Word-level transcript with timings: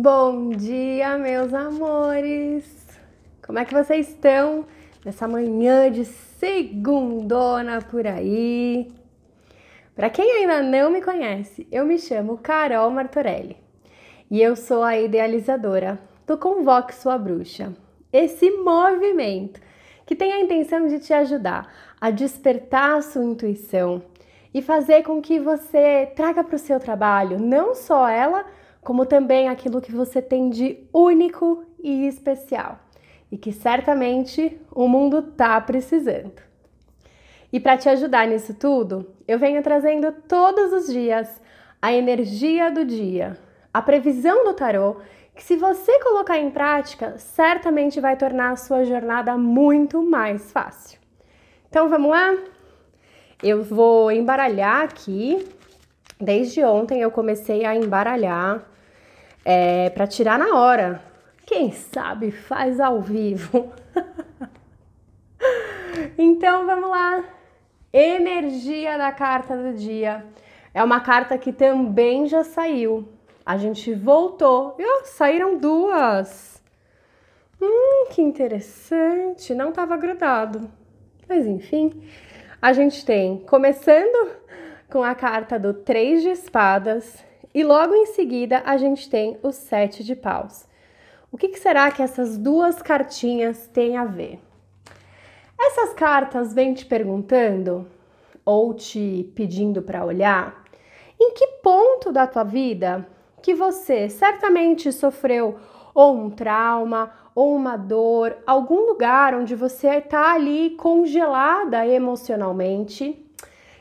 Bom 0.00 0.50
dia, 0.50 1.18
meus 1.18 1.52
amores! 1.52 2.86
Como 3.44 3.58
é 3.58 3.64
que 3.64 3.74
vocês 3.74 4.08
estão 4.08 4.64
nessa 5.04 5.26
manhã 5.26 5.90
de 5.90 6.04
segundona 6.04 7.82
por 7.82 8.06
aí? 8.06 8.92
Para 9.96 10.08
quem 10.08 10.30
ainda 10.30 10.62
não 10.62 10.88
me 10.92 11.02
conhece, 11.02 11.66
eu 11.72 11.84
me 11.84 11.98
chamo 11.98 12.38
Carol 12.38 12.88
Martorelli 12.92 13.56
e 14.30 14.40
eu 14.40 14.54
sou 14.54 14.84
a 14.84 14.96
idealizadora 14.96 15.98
do 16.24 16.38
Convoque 16.38 16.94
Sua 16.94 17.18
Bruxa, 17.18 17.74
esse 18.12 18.52
movimento 18.52 19.60
que 20.06 20.14
tem 20.14 20.32
a 20.32 20.40
intenção 20.40 20.86
de 20.86 21.00
te 21.00 21.12
ajudar 21.12 21.74
a 22.00 22.12
despertar 22.12 22.98
a 22.98 23.02
sua 23.02 23.24
intuição 23.24 24.00
e 24.54 24.62
fazer 24.62 25.02
com 25.02 25.20
que 25.20 25.40
você 25.40 26.06
traga 26.14 26.44
para 26.44 26.54
o 26.54 26.60
seu 26.60 26.78
trabalho 26.78 27.40
não 27.40 27.74
só 27.74 28.08
ela, 28.08 28.46
como 28.88 29.04
também 29.04 29.50
aquilo 29.50 29.82
que 29.82 29.92
você 29.92 30.22
tem 30.22 30.48
de 30.48 30.78
único 30.94 31.62
e 31.78 32.06
especial 32.06 32.78
e 33.30 33.36
que 33.36 33.52
certamente 33.52 34.58
o 34.72 34.88
mundo 34.88 35.20
tá 35.20 35.60
precisando. 35.60 36.40
E 37.52 37.60
para 37.60 37.76
te 37.76 37.86
ajudar 37.90 38.26
nisso 38.26 38.54
tudo, 38.54 39.06
eu 39.28 39.38
venho 39.38 39.62
trazendo 39.62 40.10
todos 40.26 40.72
os 40.72 40.90
dias 40.90 41.38
a 41.82 41.92
energia 41.92 42.70
do 42.70 42.82
dia, 42.82 43.36
a 43.74 43.82
previsão 43.82 44.42
do 44.46 44.54
tarô, 44.54 44.96
que 45.34 45.44
se 45.44 45.54
você 45.54 46.02
colocar 46.02 46.38
em 46.38 46.50
prática, 46.50 47.18
certamente 47.18 48.00
vai 48.00 48.16
tornar 48.16 48.52
a 48.52 48.56
sua 48.56 48.86
jornada 48.86 49.36
muito 49.36 50.02
mais 50.02 50.50
fácil. 50.50 50.98
Então 51.68 51.90
vamos 51.90 52.08
lá? 52.08 52.34
Eu 53.42 53.62
vou 53.62 54.10
embaralhar 54.10 54.80
aqui. 54.80 55.46
Desde 56.18 56.64
ontem 56.64 57.02
eu 57.02 57.10
comecei 57.10 57.66
a 57.66 57.76
embaralhar 57.76 58.66
é, 59.50 59.88
para 59.88 60.06
tirar 60.06 60.38
na 60.38 60.54
hora. 60.54 61.02
Quem 61.46 61.72
sabe 61.72 62.30
faz 62.30 62.78
ao 62.78 63.00
vivo. 63.00 63.72
então 66.18 66.66
vamos 66.66 66.90
lá. 66.90 67.24
Energia 67.90 68.98
da 68.98 69.10
carta 69.10 69.56
do 69.56 69.72
dia. 69.72 70.22
É 70.74 70.84
uma 70.84 71.00
carta 71.00 71.38
que 71.38 71.50
também 71.50 72.26
já 72.26 72.44
saiu. 72.44 73.08
A 73.46 73.56
gente 73.56 73.94
voltou. 73.94 74.76
Oh, 74.78 75.04
saíram 75.06 75.56
duas. 75.56 76.62
Hum, 77.58 78.08
que 78.10 78.20
interessante. 78.20 79.54
Não 79.54 79.70
estava 79.70 79.96
grudado. 79.96 80.70
Mas 81.26 81.46
enfim, 81.46 82.06
a 82.60 82.74
gente 82.74 83.02
tem, 83.02 83.38
começando 83.46 84.30
com 84.90 85.02
a 85.02 85.14
carta 85.14 85.58
do 85.58 85.72
Três 85.72 86.22
de 86.22 86.28
Espadas, 86.28 87.26
e 87.58 87.64
logo 87.64 87.92
em 87.92 88.06
seguida 88.06 88.62
a 88.64 88.76
gente 88.76 89.10
tem 89.10 89.36
o 89.42 89.50
Sete 89.50 90.04
de 90.04 90.14
Paus. 90.14 90.64
O 91.32 91.36
que, 91.36 91.48
que 91.48 91.58
será 91.58 91.90
que 91.90 92.00
essas 92.00 92.38
duas 92.38 92.80
cartinhas 92.80 93.66
têm 93.66 93.96
a 93.96 94.04
ver? 94.04 94.38
Essas 95.58 95.92
cartas 95.92 96.54
vêm 96.54 96.72
te 96.72 96.86
perguntando 96.86 97.84
ou 98.44 98.72
te 98.74 99.32
pedindo 99.34 99.82
para 99.82 100.04
olhar 100.04 100.62
em 101.20 101.34
que 101.34 101.48
ponto 101.60 102.12
da 102.12 102.28
tua 102.28 102.44
vida 102.44 103.04
que 103.42 103.56
você 103.56 104.08
certamente 104.08 104.92
sofreu 104.92 105.58
ou 105.92 106.16
um 106.16 106.30
trauma 106.30 107.10
ou 107.34 107.56
uma 107.56 107.76
dor, 107.76 108.36
algum 108.46 108.86
lugar 108.86 109.34
onde 109.34 109.56
você 109.56 109.96
está 109.96 110.32
ali 110.32 110.76
congelada 110.76 111.84
emocionalmente 111.84 113.20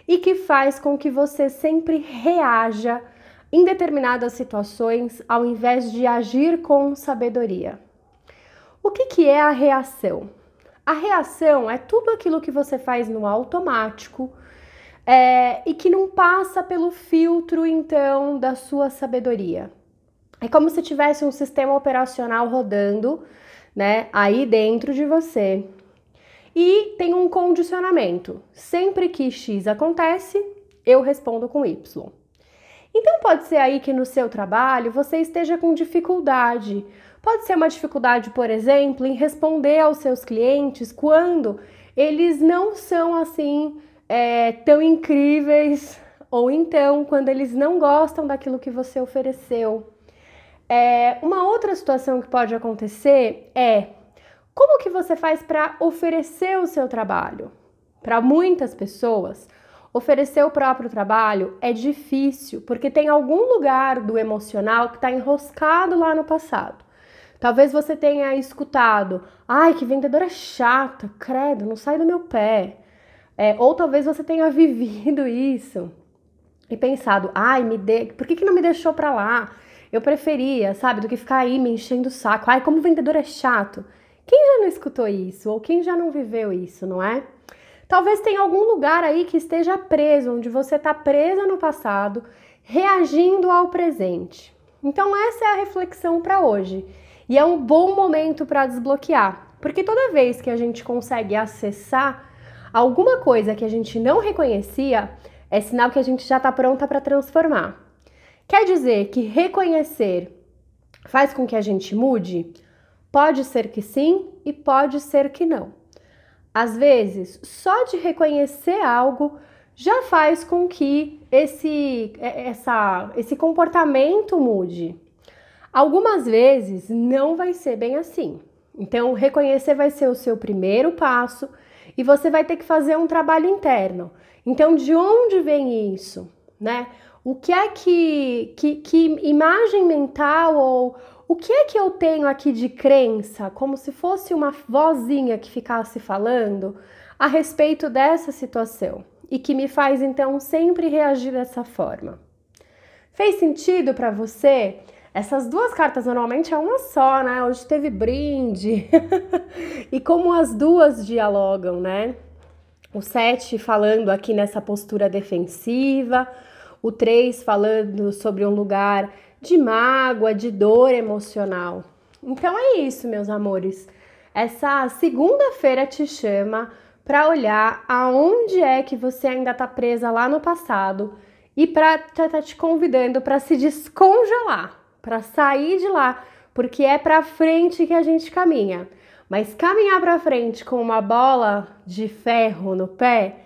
e 0.08 0.18
que 0.18 0.34
faz 0.34 0.80
com 0.80 0.98
que 0.98 1.12
você 1.12 1.48
sempre 1.48 1.98
reaja 1.98 3.04
em 3.52 3.64
determinadas 3.64 4.34
situações 4.34 5.22
ao 5.28 5.46
invés 5.46 5.92
de 5.92 6.06
agir 6.06 6.62
com 6.62 6.96
sabedoria. 6.96 7.80
O 8.84 8.92
que, 8.92 9.06
que 9.08 9.28
é 9.28 9.42
a 9.42 9.52
reação? 9.52 10.30
A 10.86 10.94
reação 10.94 11.70
é 11.70 11.78
tudo 11.78 12.12
aquilo 12.12 12.40
que 12.40 12.52
você 12.52 12.78
faz 12.78 13.10
no 13.10 13.26
automático 13.26 14.32
é, 15.06 15.62
e 15.70 15.74
que 15.74 15.90
não 15.90 16.10
passa 16.10 16.64
pelo 16.64 16.92
filtro, 16.92 17.66
então, 17.66 18.40
da 18.40 18.56
sua 18.56 18.90
sabedoria. 18.90 19.72
É 20.40 20.48
como 20.48 20.70
se 20.70 20.82
tivesse 20.82 21.26
um 21.26 21.32
sistema 21.32 21.76
operacional 21.76 22.48
rodando, 22.48 23.24
né, 23.76 24.08
aí 24.14 24.46
dentro 24.46 24.94
de 24.94 25.06
você. 25.06 25.66
E 26.56 26.96
tem 26.98 27.14
um 27.14 27.28
condicionamento. 27.30 28.42
Sempre 28.52 29.10
que 29.10 29.30
X 29.30 29.68
acontece, 29.68 30.44
eu 30.86 31.02
respondo 31.02 31.50
com 31.50 31.66
Y. 31.66 32.12
Então 32.94 33.20
pode 33.20 33.46
ser 33.46 33.58
aí 33.58 33.80
que 33.80 33.94
no 33.94 34.06
seu 34.06 34.30
trabalho 34.30 34.92
você 34.92 35.18
esteja 35.18 35.58
com 35.58 35.74
dificuldade. 35.74 36.86
Pode 37.22 37.46
ser 37.46 37.56
uma 37.56 37.68
dificuldade, 37.68 38.30
por 38.30 38.50
exemplo, 38.50 39.06
em 39.06 39.14
responder 39.14 39.80
aos 39.80 39.98
seus 39.98 40.24
clientes 40.24 40.92
quando 40.92 41.60
eles 41.96 42.40
não 42.40 42.76
são 42.76 43.16
assim 43.16 43.82
é, 44.08 44.52
tão 44.52 44.82
incríveis, 44.82 46.00
ou 46.30 46.50
então 46.50 47.04
quando 47.04 47.30
eles 47.30 47.54
não 47.54 47.80
gostam 47.80 48.26
daquilo 48.26 48.60
que 48.60 48.70
você 48.70 49.00
ofereceu. 49.00 49.94
É, 50.70 51.18
uma 51.22 51.44
outra 51.44 51.76
situação 51.76 52.22
que 52.22 52.28
pode 52.28 52.54
acontecer 52.54 53.52
é 53.56 53.88
como 54.54 54.80
que 54.80 54.90
você 54.90 55.16
faz 55.16 55.44
para 55.44 55.76
oferecer 55.80 56.58
o 56.58 56.68
seu 56.68 56.88
trabalho? 56.88 57.52
Para 58.02 58.20
muitas 58.22 58.74
pessoas, 58.74 59.48
Oferecer 59.98 60.46
o 60.46 60.52
próprio 60.52 60.92
trabalho 60.92 61.58
é 61.60 61.74
difícil 61.74 62.62
porque 62.62 62.92
tem 62.92 63.08
algum 63.08 63.52
lugar 63.56 64.00
do 64.00 64.16
emocional 64.16 64.90
que 64.90 64.98
está 64.98 65.10
enroscado 65.10 65.98
lá 65.98 66.14
no 66.14 66.24
passado. 66.24 66.86
Talvez 67.40 67.72
você 67.72 67.96
tenha 67.96 68.36
escutado, 68.36 69.24
ai, 69.48 69.74
que 69.74 69.84
vendedora 69.84 70.30
chata, 70.30 71.10
credo, 71.18 71.66
não 71.66 71.76
sai 71.76 71.98
do 71.98 72.06
meu 72.06 72.20
pé. 72.20 72.78
É, 73.36 73.56
ou 73.58 73.74
talvez 73.74 74.06
você 74.06 74.24
tenha 74.24 74.48
vivido 74.54 75.28
isso 75.28 75.92
e 76.70 76.78
pensado, 76.78 77.32
ai, 77.34 77.64
me 77.64 77.76
de... 77.76 78.14
por 78.14 78.28
que, 78.28 78.36
que 78.36 78.46
não 78.46 78.54
me 78.54 78.62
deixou 78.62 78.94
para 78.94 79.12
lá? 79.12 79.50
Eu 79.92 80.00
preferia, 80.00 80.76
sabe, 80.76 81.02
do 81.02 81.08
que 81.08 81.18
ficar 81.18 81.38
aí 81.38 81.58
me 81.58 81.72
enchendo 81.72 82.10
o 82.10 82.12
saco. 82.12 82.52
Ai, 82.52 82.62
como 82.62 82.82
vendedor 82.82 83.16
é 83.16 83.24
chato. 83.24 83.84
Quem 84.28 84.46
já 84.46 84.62
não 84.62 84.68
escutou 84.68 85.08
isso? 85.08 85.50
Ou 85.50 85.60
quem 85.60 85.82
já 85.82 85.96
não 85.96 86.12
viveu 86.12 86.54
isso, 86.54 86.86
não 86.86 87.02
é? 87.02 87.24
Talvez 87.88 88.20
tenha 88.20 88.42
algum 88.42 88.66
lugar 88.66 89.04
aí 89.04 89.24
que 89.24 89.38
esteja 89.38 89.78
preso, 89.78 90.34
onde 90.34 90.50
você 90.50 90.76
está 90.76 90.94
presa 90.94 91.48
no 91.48 91.58
passado, 91.58 92.24
reagindo 92.62 93.50
ao 93.50 93.70
presente. 93.70 94.56
Então, 94.84 95.16
essa 95.16 95.46
é 95.46 95.48
a 95.54 95.56
reflexão 95.56 96.22
para 96.22 96.42
hoje. 96.42 96.86
E 97.30 97.38
é 97.38 97.46
um 97.46 97.58
bom 97.58 97.96
momento 97.96 98.46
para 98.46 98.66
desbloquear, 98.66 99.56
porque 99.62 99.84
toda 99.84 100.12
vez 100.12 100.42
que 100.42 100.50
a 100.50 100.58
gente 100.58 100.84
consegue 100.84 101.36
acessar 101.36 102.30
alguma 102.74 103.18
coisa 103.18 103.56
que 103.56 103.66
a 103.66 103.70
gente 103.70 104.00
não 104.00 104.20
reconhecia, 104.20 105.10
é 105.50 105.62
sinal 105.62 105.90
que 105.90 106.00
a 106.00 106.04
gente 106.04 106.26
já 106.26 106.38
está 106.38 106.52
pronta 106.52 106.88
para 106.88 107.02
transformar. 107.02 107.82
Quer 108.48 108.66
dizer 108.66 109.10
que 109.10 109.22
reconhecer 109.22 110.34
faz 111.06 111.34
com 111.34 111.48
que 111.48 111.56
a 111.56 111.62
gente 111.62 111.96
mude? 111.96 112.54
Pode 113.12 113.44
ser 113.44 113.70
que 113.70 113.82
sim 113.82 114.30
e 114.46 114.52
pode 114.52 115.00
ser 115.00 115.32
que 115.32 115.46
não. 115.46 115.74
Às 116.60 116.76
vezes, 116.76 117.40
só 117.44 117.84
de 117.84 117.98
reconhecer 117.98 118.82
algo 118.82 119.38
já 119.76 120.02
faz 120.02 120.44
com 120.44 120.68
que 120.68 121.22
esse, 121.32 122.12
é, 122.18 122.50
essa, 122.50 123.12
esse 123.16 123.36
comportamento 123.36 124.40
mude. 124.40 124.96
Algumas 125.72 126.26
vezes 126.26 126.90
não 126.90 127.36
vai 127.36 127.54
ser 127.54 127.76
bem 127.76 127.96
assim. 127.96 128.40
Então, 128.76 129.14
reconhecer 129.14 129.76
vai 129.76 129.92
ser 129.92 130.08
o 130.08 130.16
seu 130.16 130.36
primeiro 130.36 130.94
passo 130.94 131.48
e 131.96 132.02
você 132.02 132.32
vai 132.32 132.44
ter 132.44 132.58
que 132.58 132.66
fazer 132.66 132.98
um 132.98 133.06
trabalho 133.06 133.48
interno. 133.48 134.10
Então, 134.44 134.76
de 134.76 134.96
onde 134.96 135.42
vem 135.42 135.94
isso, 135.94 136.28
né? 136.60 136.88
O 137.24 137.36
que 137.36 137.54
é 137.54 137.68
que, 137.68 138.56
que, 138.58 138.76
que 138.78 139.06
imagem 139.22 139.86
mental 139.86 140.56
ou 140.56 140.96
o 141.28 141.36
que 141.36 141.52
é 141.52 141.66
que 141.66 141.78
eu 141.78 141.92
tenho 141.92 142.26
aqui 142.26 142.54
de 142.54 142.70
crença, 142.70 143.50
como 143.50 143.76
se 143.76 143.92
fosse 143.92 144.34
uma 144.34 144.52
vozinha 144.68 145.38
que 145.38 145.52
ficasse 145.52 146.00
falando 146.00 146.78
a 147.20 147.28
respeito 147.28 147.90
dessa 147.90 148.32
situação 148.32 149.04
e 149.30 149.38
que 149.38 149.54
me 149.54 149.68
faz 149.68 150.02
então 150.02 150.40
sempre 150.40 150.88
reagir 150.88 151.34
dessa 151.34 151.66
forma? 151.66 152.20
Fez 153.12 153.40
sentido 153.40 153.94
para 153.94 154.10
você? 154.10 154.78
Essas 155.14 155.50
duas 155.50 155.74
cartas 155.74 156.06
normalmente 156.06 156.54
é 156.54 156.58
uma 156.58 156.78
só, 156.78 157.24
né? 157.24 157.44
Hoje 157.44 157.66
teve 157.66 157.90
brinde. 157.90 158.88
e 159.92 160.00
como 160.00 160.32
as 160.32 160.54
duas 160.54 161.06
dialogam, 161.06 161.82
né? 161.82 162.16
O 162.94 163.02
7 163.02 163.58
falando 163.58 164.10
aqui 164.10 164.34
nessa 164.34 164.62
postura 164.62 165.10
defensiva, 165.10 166.28
o 166.82 166.92
3 166.92 167.44
falando 167.44 168.14
sobre 168.14 168.46
um 168.46 168.52
lugar 168.52 169.12
de 169.42 169.58
mágoa, 169.58 170.34
de 170.34 170.52
dor 170.52 170.92
emocional. 170.92 171.84
Então 172.22 172.56
é 172.58 172.80
isso, 172.80 173.08
meus 173.08 173.30
amores. 173.30 173.88
Essa 174.34 174.88
segunda-feira 174.90 175.86
te 175.86 176.06
chama 176.06 176.72
para 177.04 177.30
olhar 177.30 177.84
aonde 177.88 178.62
é 178.62 178.84
que 178.84 178.96
você 178.96 179.28
ainda 179.28 179.52
está 179.52 179.68
presa 179.68 180.12
lá 180.12 180.28
no 180.28 180.40
passado 180.40 181.16
e 181.56 181.66
para 181.66 181.96
estar 181.96 182.30
tá 182.30 182.42
te 182.42 182.56
convidando 182.56 183.22
para 183.22 183.40
se 183.40 183.56
descongelar, 183.56 184.78
para 185.02 185.22
sair 185.22 185.80
de 185.80 185.88
lá, 185.88 186.24
porque 186.54 186.84
é 186.84 186.98
para 186.98 187.24
frente 187.24 187.88
que 187.88 187.94
a 187.94 188.04
gente 188.04 188.30
caminha. 188.30 188.88
Mas 189.30 189.54
caminhar 189.54 190.00
para 190.00 190.20
frente 190.20 190.64
com 190.64 190.82
uma 190.82 191.02
bola 191.02 191.68
de 191.86 192.08
ferro 192.08 192.76
no 192.76 192.88
pé 192.88 193.38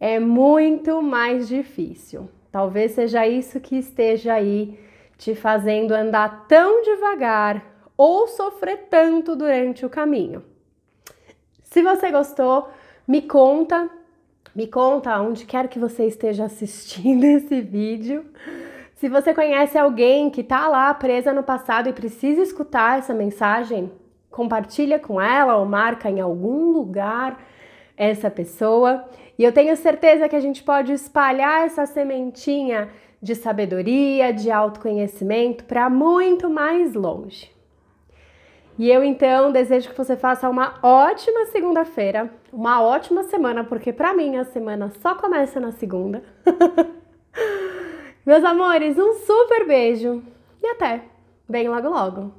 é 0.00 0.18
muito 0.18 1.02
mais 1.02 1.48
difícil. 1.48 2.28
Talvez 2.50 2.92
seja 2.92 3.26
isso 3.26 3.60
que 3.60 3.76
esteja 3.76 4.34
aí 4.34 4.78
te 5.18 5.34
fazendo 5.34 5.92
andar 5.92 6.46
tão 6.46 6.82
devagar 6.82 7.62
ou 7.96 8.28
sofrer 8.28 8.86
tanto 8.88 9.34
durante 9.34 9.84
o 9.84 9.90
caminho. 9.90 10.44
Se 11.64 11.82
você 11.82 12.10
gostou, 12.10 12.68
me 13.06 13.20
conta, 13.20 13.90
me 14.54 14.68
conta 14.68 15.20
onde 15.20 15.44
quer 15.44 15.68
que 15.68 15.78
você 15.78 16.06
esteja 16.06 16.44
assistindo 16.44 17.24
esse 17.26 17.60
vídeo. 17.60 18.24
Se 18.94 19.08
você 19.08 19.34
conhece 19.34 19.76
alguém 19.76 20.30
que 20.30 20.40
está 20.40 20.68
lá 20.68 20.94
presa 20.94 21.32
no 21.32 21.42
passado 21.42 21.88
e 21.88 21.92
precisa 21.92 22.40
escutar 22.40 22.98
essa 22.98 23.12
mensagem, 23.12 23.92
compartilha 24.30 24.98
com 24.98 25.20
ela 25.20 25.56
ou 25.56 25.66
marca 25.66 26.08
em 26.08 26.20
algum 26.20 26.70
lugar 26.70 27.42
essa 27.96 28.30
pessoa. 28.30 29.04
E 29.36 29.44
eu 29.44 29.52
tenho 29.52 29.76
certeza 29.76 30.28
que 30.28 30.36
a 30.36 30.40
gente 30.40 30.62
pode 30.62 30.92
espalhar 30.92 31.64
essa 31.64 31.86
sementinha 31.86 32.88
de 33.20 33.34
sabedoria, 33.34 34.32
de 34.32 34.50
autoconhecimento 34.50 35.64
para 35.64 35.90
muito 35.90 36.48
mais 36.48 36.94
longe. 36.94 37.50
E 38.78 38.88
eu 38.88 39.02
então 39.02 39.50
desejo 39.50 39.90
que 39.90 39.96
você 39.96 40.16
faça 40.16 40.48
uma 40.48 40.78
ótima 40.82 41.46
segunda-feira, 41.46 42.30
uma 42.52 42.80
ótima 42.80 43.24
semana, 43.24 43.64
porque 43.64 43.92
para 43.92 44.14
mim 44.14 44.36
a 44.36 44.44
semana 44.44 44.88
só 45.00 45.16
começa 45.16 45.58
na 45.58 45.72
segunda. 45.72 46.22
Meus 48.24 48.44
amores, 48.44 48.96
um 48.96 49.14
super 49.14 49.66
beijo 49.66 50.22
e 50.62 50.66
até 50.68 51.02
bem 51.48 51.68
logo 51.68 51.88
logo. 51.88 52.32